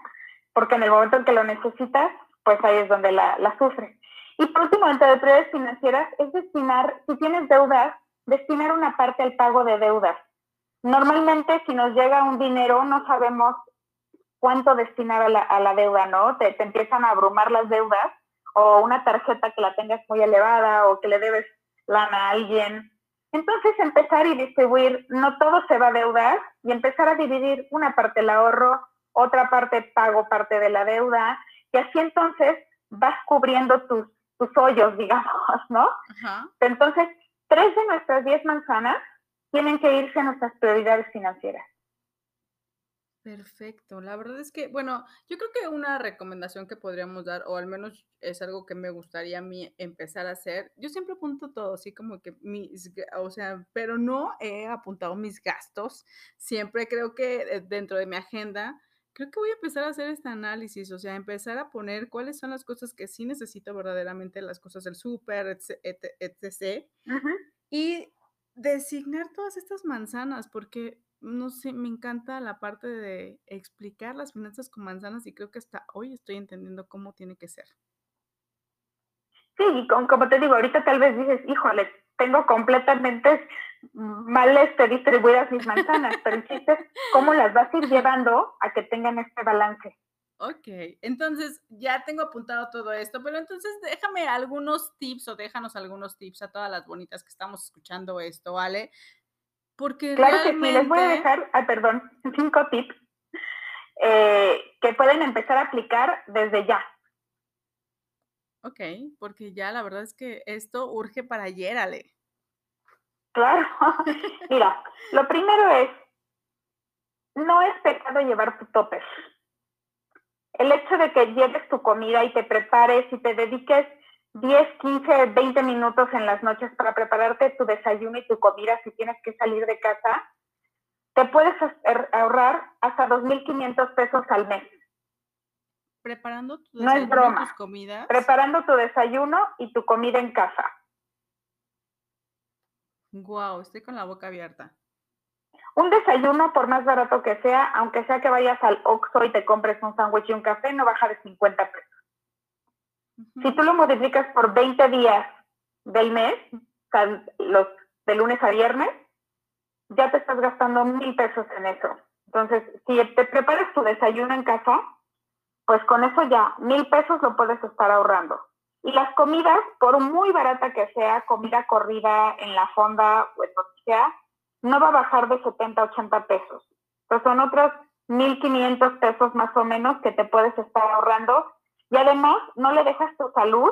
[0.53, 2.13] Porque en el momento en que lo necesitas,
[2.45, 3.99] pues ahí es donde la, la sufres.
[4.39, 7.95] Y por último, entre de prioridades financieras, es destinar, si tienes deudas,
[8.27, 10.17] destinar una parte al pago de deudas.
[10.87, 13.57] Normalmente, si nos llega un dinero, no sabemos
[14.39, 16.37] cuánto destinar a la, a la deuda, ¿no?
[16.37, 18.13] Te, te, empiezan a abrumar las deudas
[18.55, 21.47] o una tarjeta que la tengas muy elevada o que le debes
[21.87, 22.91] lana a alguien
[23.37, 27.95] entonces empezar y distribuir, no todo se va a deudar y empezar a dividir una
[27.95, 28.81] parte el ahorro,
[29.13, 31.39] otra parte pago parte de la deuda
[31.73, 32.57] y así entonces
[32.89, 34.07] vas cubriendo tus,
[34.39, 35.89] tus hoyos, digamos, ¿no?
[36.61, 37.09] Entonces,
[37.49, 38.97] tres de nuestras diez manzanas
[39.57, 41.65] tienen que irse a nuestras prioridades financieras.
[43.23, 44.03] Perfecto.
[44.03, 47.67] La verdad es que, bueno, yo creo que una recomendación que podríamos dar, o al
[47.67, 51.75] menos es algo que me gustaría a mí empezar a hacer, yo siempre apunto todo,
[51.75, 56.05] así como que mis, o sea, pero no he apuntado mis gastos.
[56.37, 58.79] Siempre creo que eh, dentro de mi agenda,
[59.15, 62.39] creo que voy a empezar a hacer este análisis, o sea, empezar a poner cuáles
[62.39, 65.59] son las cosas que sí necesito verdaderamente, las cosas del súper,
[66.21, 66.87] etc.
[67.71, 68.13] Y
[68.57, 74.69] designar todas estas manzanas, porque no sé, me encanta la parte de explicar las finanzas
[74.69, 77.67] con manzanas y creo que hasta hoy estoy entendiendo cómo tiene que ser.
[79.57, 83.49] Sí, como te digo, ahorita tal vez dices, híjole, tengo completamente
[83.93, 86.79] mal este, distribuidas mis manzanas, pero insistes,
[87.13, 89.97] ¿cómo las vas a ir llevando a que tengan este balance?
[90.39, 90.69] Ok,
[91.01, 96.43] entonces ya tengo apuntado todo esto, pero entonces déjame algunos tips o déjanos algunos tips
[96.43, 98.91] a todas las bonitas que estamos escuchando esto, ¿vale?
[99.77, 102.03] Porque claro que sí, les voy a dejar, ah, perdón,
[102.37, 102.95] cinco tips
[104.03, 106.85] eh, que pueden empezar a aplicar desde ya.
[108.63, 108.81] Ok,
[109.19, 112.13] porque ya la verdad es que esto urge para ayer, Ale.
[113.33, 113.67] Claro,
[114.51, 115.91] mira, lo primero es,
[117.37, 119.03] no es pecado llevar tu topper.
[120.59, 123.87] El hecho de que lleves tu comida y te prepares y te dediques
[124.35, 128.91] 10, 15, 20 minutos en las noches para prepararte tu desayuno y tu comida si
[128.93, 130.31] tienes que salir de casa,
[131.15, 131.55] te puedes
[132.13, 134.65] ahorrar hasta 2.500 pesos al mes.
[136.03, 137.41] Preparando tu desayuno no es broma.
[137.41, 138.07] tus comidas.
[138.07, 140.65] Preparando tu desayuno y tu comida en casa.
[143.13, 144.75] Wow, estoy con la boca abierta.
[145.77, 149.45] Un desayuno, por más barato que sea, aunque sea que vayas al Oxxo y te
[149.45, 151.97] compres un sándwich y un café, no baja de 50 pesos.
[153.43, 155.27] Si tú lo multiplicas por 20 días
[155.85, 156.35] del mes,
[157.39, 157.69] los
[158.07, 158.89] de lunes a viernes,
[159.91, 161.89] ya te estás gastando mil pesos en eso.
[162.27, 164.81] Entonces, si te preparas tu desayuno en casa,
[165.67, 168.41] pues con eso ya mil pesos lo puedes estar ahorrando.
[168.83, 173.51] Y las comidas, por muy barata que sea, comida corrida en la fonda o en
[173.55, 174.15] donde sea,
[174.67, 176.69] no va a bajar de 70, 80 pesos.
[177.03, 177.73] Entonces son otros
[178.09, 181.53] 1.500 pesos más o menos que te puedes estar ahorrando.
[181.91, 183.71] Y además, no le dejas tu salud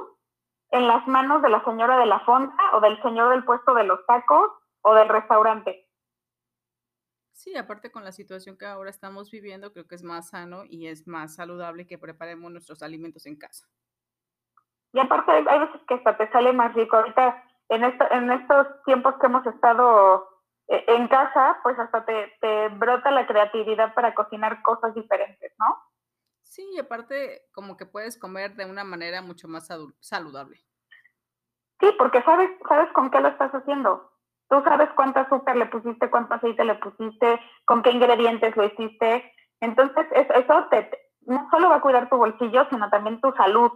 [0.71, 3.85] en las manos de la señora de la fonda o del señor del puesto de
[3.85, 4.53] los tacos
[4.83, 5.89] o del restaurante.
[7.33, 10.87] Sí, aparte con la situación que ahora estamos viviendo, creo que es más sano y
[10.87, 13.67] es más saludable que preparemos nuestros alimentos en casa.
[14.93, 16.97] Y aparte hay veces que hasta te sale más rico.
[16.97, 20.34] Ahorita, en, en estos tiempos que hemos estado
[20.69, 25.77] en casa, pues hasta te, te brota la creatividad para cocinar cosas diferentes, ¿no?
[26.43, 29.69] Sí, y aparte como que puedes comer de una manera mucho más
[30.01, 30.65] saludable.
[31.81, 34.11] Sí, porque sabes, sabes con qué lo estás haciendo.
[34.49, 39.33] Tú sabes cuánto azúcar le pusiste, cuánto aceite le pusiste, con qué ingredientes lo hiciste.
[39.61, 40.91] Entonces, eso te,
[41.23, 43.73] no solo va a cuidar tu bolsillo, sino también tu salud.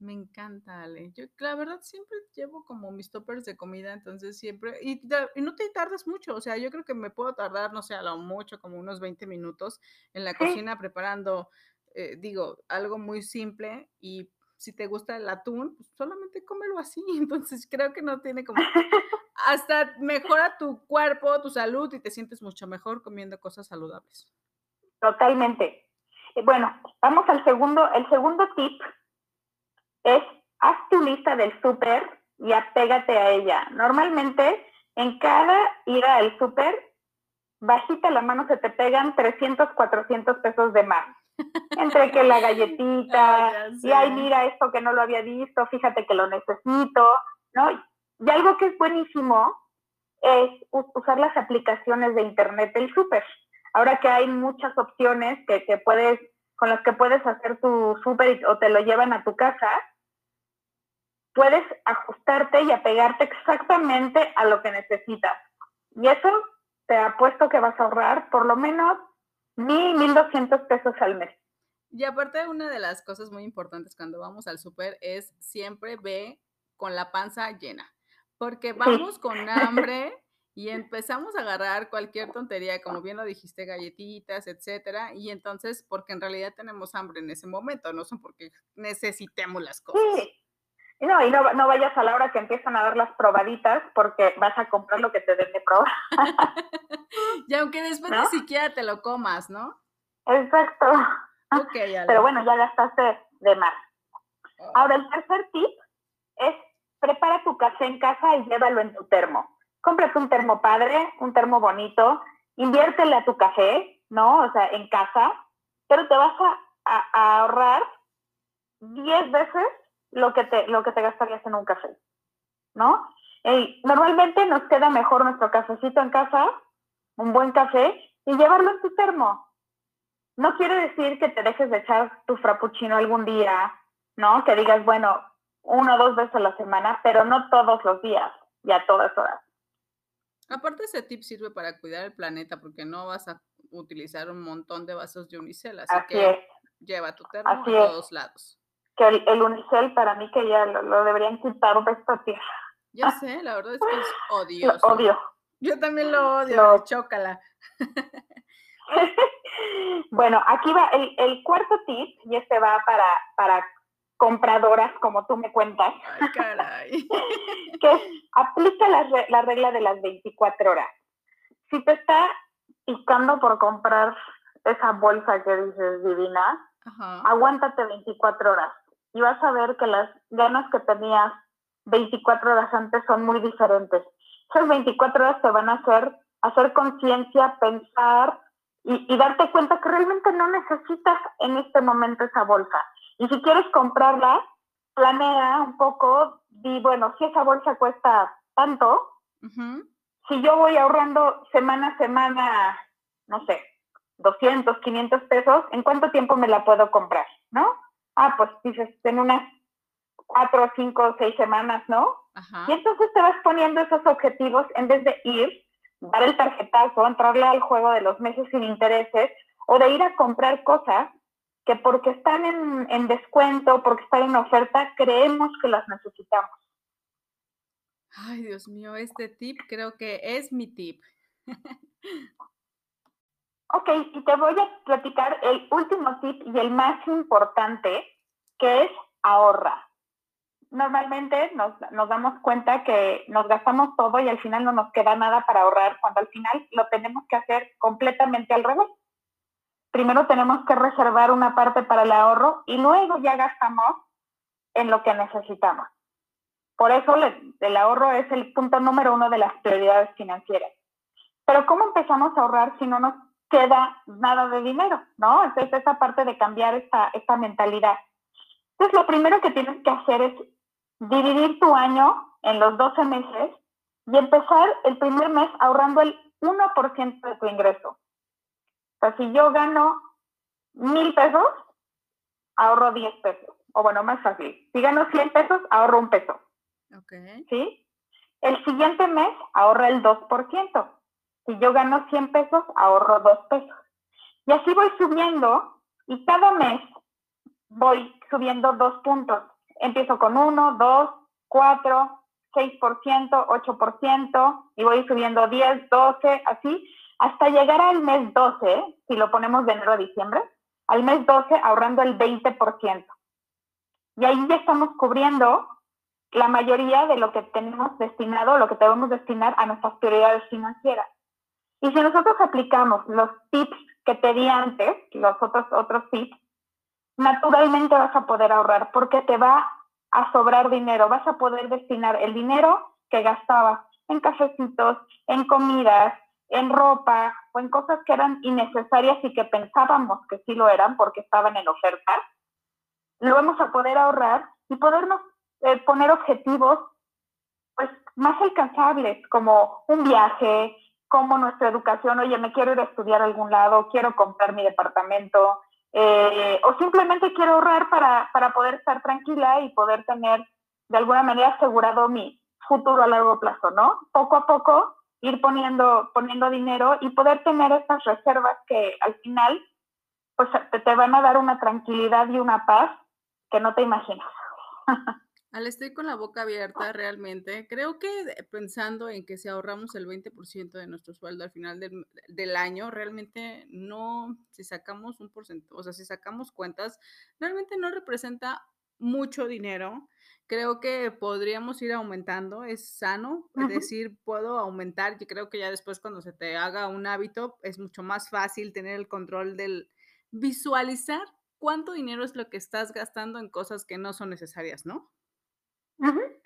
[0.00, 1.12] Me encanta, Ale.
[1.12, 5.02] Yo, la verdad, siempre llevo como mis toppers de comida, entonces siempre, y,
[5.36, 8.00] no te tardas mucho, o sea, yo creo que me puedo tardar, no sé, a
[8.00, 9.78] lo mucho, como unos 20 minutos
[10.14, 11.50] en la cocina preparando,
[11.94, 17.04] eh, digo, algo muy simple y si te gusta el atún, pues solamente cómelo así.
[17.18, 18.62] Entonces creo que no tiene como
[19.48, 24.32] hasta mejora tu cuerpo, tu salud y te sientes mucho mejor comiendo cosas saludables.
[24.98, 25.86] Totalmente.
[26.44, 28.80] Bueno, vamos al segundo, el segundo tip
[30.04, 30.22] es
[30.60, 33.66] haz tu lista del súper y apégate a ella.
[33.72, 36.74] Normalmente en cada ida al súper,
[37.60, 41.06] bajita la mano se te pegan 300, 400 pesos de más.
[41.78, 46.14] Entre que la galletita, y ay, mira esto que no lo había visto, fíjate que
[46.14, 47.08] lo necesito,
[47.54, 47.70] ¿no?
[48.18, 49.56] Y algo que es buenísimo
[50.20, 53.24] es usar las aplicaciones de internet del súper.
[53.72, 56.20] Ahora que hay muchas opciones que, que puedes,
[56.56, 59.70] con las que puedes hacer tu súper o te lo llevan a tu casa,
[61.34, 65.36] puedes ajustarte y apegarte exactamente a lo que necesitas.
[65.92, 66.28] Y eso
[66.86, 68.98] te apuesto que vas a ahorrar por lo menos
[69.56, 71.30] mil, mil doscientos pesos al mes.
[71.90, 76.40] Y aparte, una de las cosas muy importantes cuando vamos al súper es siempre ve
[76.76, 77.92] con la panza llena
[78.40, 80.14] porque vamos con hambre
[80.54, 86.14] y empezamos a agarrar cualquier tontería, como bien lo dijiste, galletitas, etcétera, y entonces porque
[86.14, 90.02] en realidad tenemos hambre en ese momento, no son porque necesitemos las cosas.
[90.16, 90.32] Sí.
[91.00, 94.34] No, y no, no vayas a la hora que empiezan a dar las probaditas porque
[94.36, 95.92] vas a comprar lo que te den de probar.
[97.48, 99.80] y aunque después ni siquiera te lo comas, ¿no?
[100.26, 100.86] Exacto.
[101.62, 103.74] Okay, Pero bueno, ya gastaste de más.
[104.58, 104.72] Oh.
[104.74, 105.70] Ahora, el tercer tip
[106.36, 106.54] es
[107.00, 109.56] prepara tu café en casa y llévalo en tu termo.
[109.80, 112.22] Cómprate un termo padre, un termo bonito,
[112.56, 114.40] inviértele a tu café, ¿no?
[114.40, 115.32] O sea, en casa,
[115.88, 116.58] pero te vas a,
[117.12, 117.82] ahorrar
[118.80, 119.66] 10 veces
[120.12, 121.96] lo que, te, lo que te gastarías en un café,
[122.74, 123.08] ¿no?
[123.84, 126.50] normalmente nos queda mejor nuestro cafecito en casa,
[127.16, 129.48] un buen café, y llevarlo en tu termo.
[130.36, 133.74] No quiere decir que te dejes de echar tu frappuccino algún día,
[134.16, 134.44] ¿no?
[134.44, 135.22] Que digas, bueno,
[135.62, 138.30] una o dos veces a la semana, pero no todos los días
[138.62, 139.40] y a todas horas.
[140.48, 144.84] Aparte ese tip sirve para cuidar el planeta porque no vas a utilizar un montón
[144.84, 146.46] de vasos de unicel, así, que
[146.80, 148.59] lleva tu termo a todos lados.
[148.96, 152.42] Que el, unicel para mí que ya lo, deberían quitar de esta tierra.
[152.92, 154.88] Yo sé, la verdad es que es odioso.
[154.88, 155.18] Lo odio.
[155.60, 157.40] Yo también lo odio, chócala.
[160.10, 163.04] bueno, aquí va el, el, cuarto tip y este va para,
[163.36, 163.64] para
[164.20, 165.94] compradoras, como tú me cuentas,
[167.80, 170.88] que aplica la, regla de las 24 horas.
[171.70, 172.28] Si te está
[172.84, 174.14] picando por comprar
[174.64, 176.70] esa bolsa que dices divina,
[177.24, 178.72] aguántate 24 horas
[179.12, 181.32] y vas a ver que las ganas que tenías
[181.86, 184.02] 24 horas antes son muy diferentes.
[184.54, 188.40] Esas 24 horas te van a hacer hacer conciencia, pensar
[188.82, 192.78] y, y darte cuenta que realmente no necesitas en este momento esa bolsa
[193.20, 194.42] y si quieres comprarla,
[194.94, 199.10] planea un poco, di, bueno, si esa bolsa cuesta tanto,
[200.26, 202.78] si yo voy ahorrando semana a semana,
[203.26, 203.62] no sé,
[204.16, 207.26] 200, 500 pesos, ¿en cuánto tiempo me la puedo comprar?
[207.50, 207.68] ¿No?
[208.16, 209.42] Ah, pues dices, en unas
[210.26, 212.16] cuatro, cinco, seis semanas, ¿no?
[212.68, 215.66] Y entonces te vas poniendo esos objetivos en vez de ir,
[216.00, 219.30] dar el tarjetazo, entrarle al juego de los meses sin intereses
[219.66, 221.10] o de ir a comprar cosas
[221.66, 226.50] que porque están en, en descuento, porque están en oferta, creemos que las necesitamos.
[228.16, 231.02] Ay, Dios mío, este tip creo que es mi tip.
[233.72, 238.04] ok, y te voy a platicar el último tip y el más importante,
[238.58, 238.90] que es
[239.22, 239.86] ahorra.
[240.70, 245.16] Normalmente nos, nos damos cuenta que nos gastamos todo y al final no nos queda
[245.16, 248.88] nada para ahorrar, cuando al final lo tenemos que hacer completamente al revés.
[249.90, 253.96] Primero tenemos que reservar una parte para el ahorro y luego ya gastamos
[254.74, 255.88] en lo que necesitamos.
[256.76, 260.72] Por eso el ahorro es el punto número uno de las prioridades financieras.
[261.44, 263.14] Pero ¿cómo empezamos a ahorrar si no nos
[263.50, 265.02] queda nada de dinero?
[265.18, 265.44] ¿No?
[265.44, 267.96] Entonces esa parte de cambiar esta, esta mentalidad.
[268.72, 270.34] Entonces lo primero que tienes que hacer es
[271.00, 273.50] dividir tu año en los 12 meses
[274.06, 277.90] y empezar el primer mes ahorrando el 1% de tu ingreso.
[277.90, 277.98] O
[279.00, 280.00] sea, si yo gano
[280.72, 281.44] mil pesos,
[282.56, 283.56] ahorro 10 pesos.
[283.72, 284.68] O bueno, más fácil.
[284.72, 286.40] Si gano 100 pesos, ahorro un peso.
[287.02, 287.44] Okay.
[287.48, 287.86] ¿Sí?
[288.40, 290.88] El siguiente mes ahorra el 2%.
[291.46, 293.76] Si yo gano 100 pesos, ahorro 2 pesos.
[294.46, 296.80] Y así voy subiendo y cada mes
[297.68, 299.42] voy subiendo dos puntos.
[299.80, 301.10] Empiezo con 1, 2,
[301.48, 302.20] 4,
[302.52, 309.30] 6%, 8% y voy subiendo 10, 12, así, hasta llegar al mes 12, si lo
[309.30, 310.42] ponemos de enero a diciembre,
[310.88, 313.06] al mes 12 ahorrando el 20%.
[314.16, 315.66] Y ahí ya estamos cubriendo
[316.32, 321.06] la mayoría de lo que tenemos destinado, lo que debemos destinar a nuestras prioridades financieras.
[321.80, 326.36] Y si nosotros aplicamos los tips que te di antes, los otros, otros tips,
[327.16, 329.70] naturalmente vas a poder ahorrar porque te va
[330.10, 336.14] a sobrar dinero, vas a poder destinar el dinero que gastabas en cafecitos, en comidas,
[336.48, 340.96] en ropa o en cosas que eran innecesarias y que pensábamos que sí lo eran
[340.96, 342.12] porque estaban en oferta,
[343.20, 345.20] lo vamos a poder ahorrar y podernos
[345.60, 346.78] eh, poner objetivos
[347.76, 350.76] pues más alcanzables, como un viaje,
[351.10, 354.62] como nuestra educación, oye, me quiero ir a estudiar a algún lado, quiero comprar mi
[354.62, 355.60] departamento,
[355.92, 360.46] eh, o simplemente quiero ahorrar para, para poder estar tranquila y poder tener
[360.88, 363.98] de alguna manera asegurado mi futuro a largo plazo, ¿no?
[364.12, 369.60] Poco a poco ir poniendo, poniendo dinero y poder tener estas reservas que al final
[370.36, 372.92] pues te, te van a dar una tranquilidad y una paz
[373.50, 374.28] que no te imaginas.
[375.52, 378.08] Al estoy con la boca abierta realmente, creo que
[378.52, 383.66] pensando en que si ahorramos el 20% de nuestro sueldo al final del, año, realmente
[383.68, 387.00] no, si sacamos un porcentaje, o sea, si sacamos cuentas,
[387.40, 388.64] realmente no representa
[389.00, 390.08] mucho dinero.
[390.46, 395.70] Creo que podríamos ir aumentando, es sano, es decir, puedo aumentar, y creo que ya
[395.70, 399.90] después cuando se te haga un hábito es mucho más fácil tener el control del
[400.30, 401.22] visualizar
[401.58, 405.10] cuánto dinero es lo que estás gastando en cosas que no son necesarias, ¿no?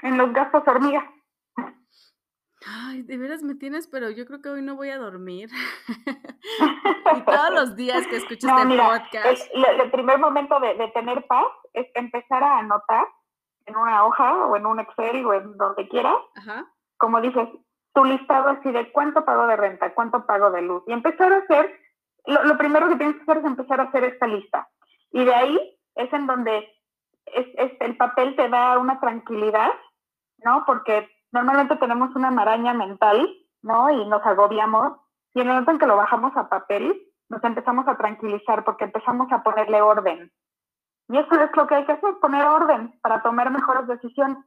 [0.02, 1.10] En los gastos hormiga.
[2.66, 5.50] Ay, de veras me tienes, pero yo creo que hoy no voy a dormir.
[7.16, 9.50] y todos los días que escuchas no, este podcast.
[9.52, 13.06] El, primer momento de, tener paz es empezar a anotar
[13.66, 16.16] en una hoja o en un Excel o en donde quieras,
[16.96, 17.48] como dices,
[17.94, 20.82] tu listado así de cuánto pago de renta, cuánto pago de luz.
[20.86, 21.78] Y empezar a hacer,
[22.26, 24.68] lo, lo primero que tienes que hacer es empezar a hacer esta lista.
[25.12, 26.66] Y de ahí es en donde
[27.26, 29.70] es, el papel te da una tranquilidad,
[30.38, 30.64] ¿no?
[30.66, 33.28] Porque normalmente tenemos una maraña mental,
[33.62, 33.90] ¿no?
[33.90, 34.98] Y nos agobiamos.
[35.34, 38.84] Y en el momento en que lo bajamos a papel, nos empezamos a tranquilizar porque
[38.84, 40.30] empezamos a ponerle orden.
[41.08, 44.38] Y eso es lo que hay que hacer, poner orden para tomar mejores decisiones.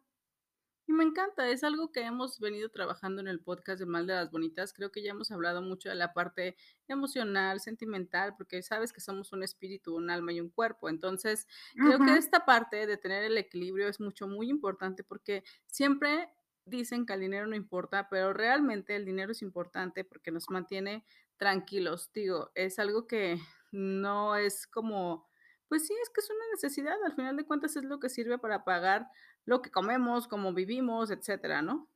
[0.87, 4.13] Y me encanta, es algo que hemos venido trabajando en el podcast de Mal de
[4.13, 4.71] las Bonitas.
[4.71, 6.55] Creo que ya hemos hablado mucho de la parte
[6.87, 10.87] emocional, sentimental, porque sabes que somos un espíritu, un alma y un cuerpo.
[10.87, 11.45] Entonces,
[11.75, 16.29] creo que esta parte de tener el equilibrio es mucho, muy importante porque siempre
[16.63, 21.03] dicen que el dinero no importa, pero realmente el dinero es importante porque nos mantiene
[21.35, 22.11] tranquilos.
[22.13, 23.37] Digo, es algo que
[23.71, 25.26] no es como,
[25.69, 26.95] pues sí, es que es una necesidad.
[27.05, 29.07] Al final de cuentas es lo que sirve para pagar
[29.45, 31.87] lo que comemos, cómo vivimos, etcétera, ¿no?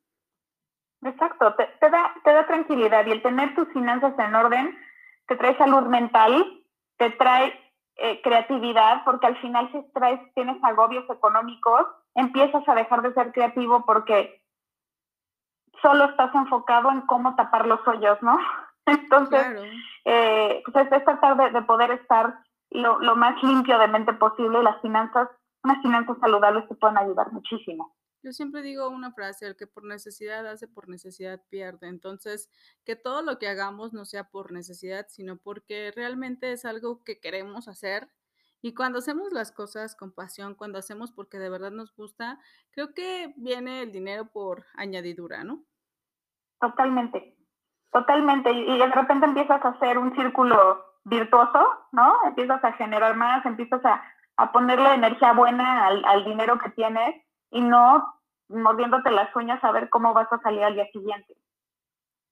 [1.04, 4.78] Exacto, te, da, te da tranquilidad y el tener tus finanzas en orden
[5.28, 6.64] te trae salud mental,
[6.98, 7.60] te trae
[7.96, 13.32] eh, creatividad, porque al final si traes, tienes agobios económicos, empiezas a dejar de ser
[13.32, 14.44] creativo porque
[15.82, 18.38] solo estás enfocado en cómo tapar los hoyos, ¿no?
[18.86, 19.46] Entonces,
[20.06, 22.40] eh, pues es, tratar de, poder estar
[22.72, 25.30] lo, lo, más limpio de mente posible y las finanzas,
[25.64, 27.96] unas finanzas saludables te pueden ayudar muchísimo.
[28.24, 31.88] Yo siempre digo una frase, el que por necesidad hace, por necesidad pierde.
[31.88, 32.52] Entonces,
[32.86, 37.20] que todo lo que hagamos no sea por necesidad, sino porque realmente es algo que
[37.20, 38.10] queremos hacer.
[38.62, 42.94] Y cuando hacemos las cosas con pasión, cuando hacemos porque de verdad nos gusta, creo
[42.94, 45.66] que viene el dinero por añadidura, ¿no?
[46.60, 47.36] Totalmente,
[47.92, 48.52] totalmente.
[48.52, 52.16] Y, de repente empiezas a hacer un círculo virtuoso, ¿no?
[52.26, 54.04] Empiezas a generar más, empiezas a,
[54.38, 57.16] a ponerle energía buena al, al dinero que tienes
[57.52, 61.36] y no mordiéndote las uñas a ver cómo vas a salir al día siguiente.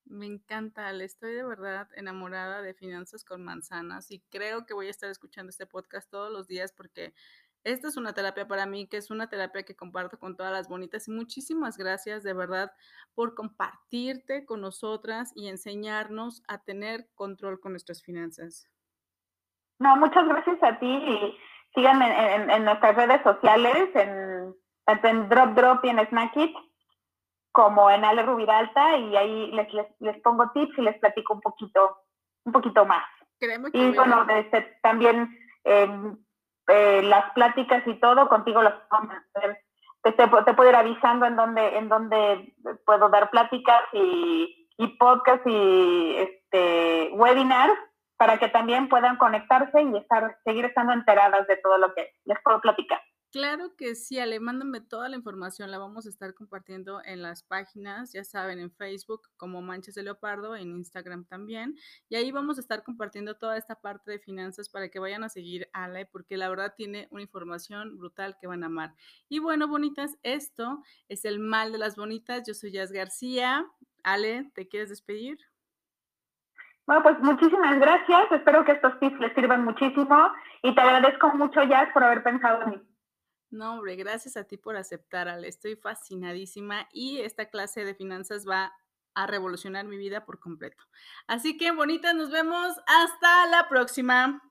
[0.05, 4.87] Me encanta, le estoy de verdad enamorada de finanzas con manzanas y creo que voy
[4.87, 7.13] a estar escuchando este podcast todos los días porque
[7.63, 10.67] esta es una terapia para mí, que es una terapia que comparto con todas las
[10.67, 12.71] bonitas y muchísimas gracias de verdad
[13.15, 18.69] por compartirte con nosotras y enseñarnos a tener control con nuestras finanzas.
[19.79, 21.37] No, muchas gracias a ti y
[21.75, 24.55] sigan en nuestras redes sociales, en
[24.89, 26.55] tanto en Drop Drop y en Snack It,
[27.51, 29.67] como en Ale Rubiralta, y ahí les,
[29.99, 31.97] les, pongo tips y les platico un poquito,
[32.45, 33.05] un poquito más.
[33.73, 35.29] y bueno, este, también
[35.63, 36.17] em,
[36.69, 38.75] eh, las pláticas y todo, contigo las
[40.03, 42.53] te, puedo ir avisando en dónde en donde
[42.85, 47.73] puedo dar pláticas y, y podcast y este webinars
[48.17, 52.37] para que también puedan conectarse y estar seguir estando enteradas de todo lo que les
[52.43, 53.01] puedo platicar.
[53.31, 57.43] Claro que sí, Ale, mándame toda la información, la vamos a estar compartiendo en las
[57.43, 61.77] páginas, ya saben, en Facebook como Manches de Leopardo, en Instagram también,
[62.09, 65.29] y ahí vamos a estar compartiendo toda esta parte de finanzas para que vayan a
[65.29, 68.95] seguir a Ale, porque la verdad tiene una información brutal que van a amar.
[69.27, 73.63] Y bueno, bonitas, esto es el mal de las bonitas, yo soy Jazz García.
[74.03, 75.37] Ale, ¿te quieres despedir?
[76.87, 80.31] Bueno, pues muchísimas gracias, espero que estos tips les sirvan muchísimo
[80.63, 82.88] y te agradezco mucho, Jazz, por haber pensado en mí.
[83.51, 85.47] No, hombre, gracias a ti por aceptar, Ale.
[85.47, 88.73] Estoy fascinadísima y esta clase de finanzas va
[89.15, 90.83] a revolucionar mi vida por completo.
[91.27, 92.75] Así que, bonitas, nos vemos.
[92.85, 94.41] Hasta la próxima.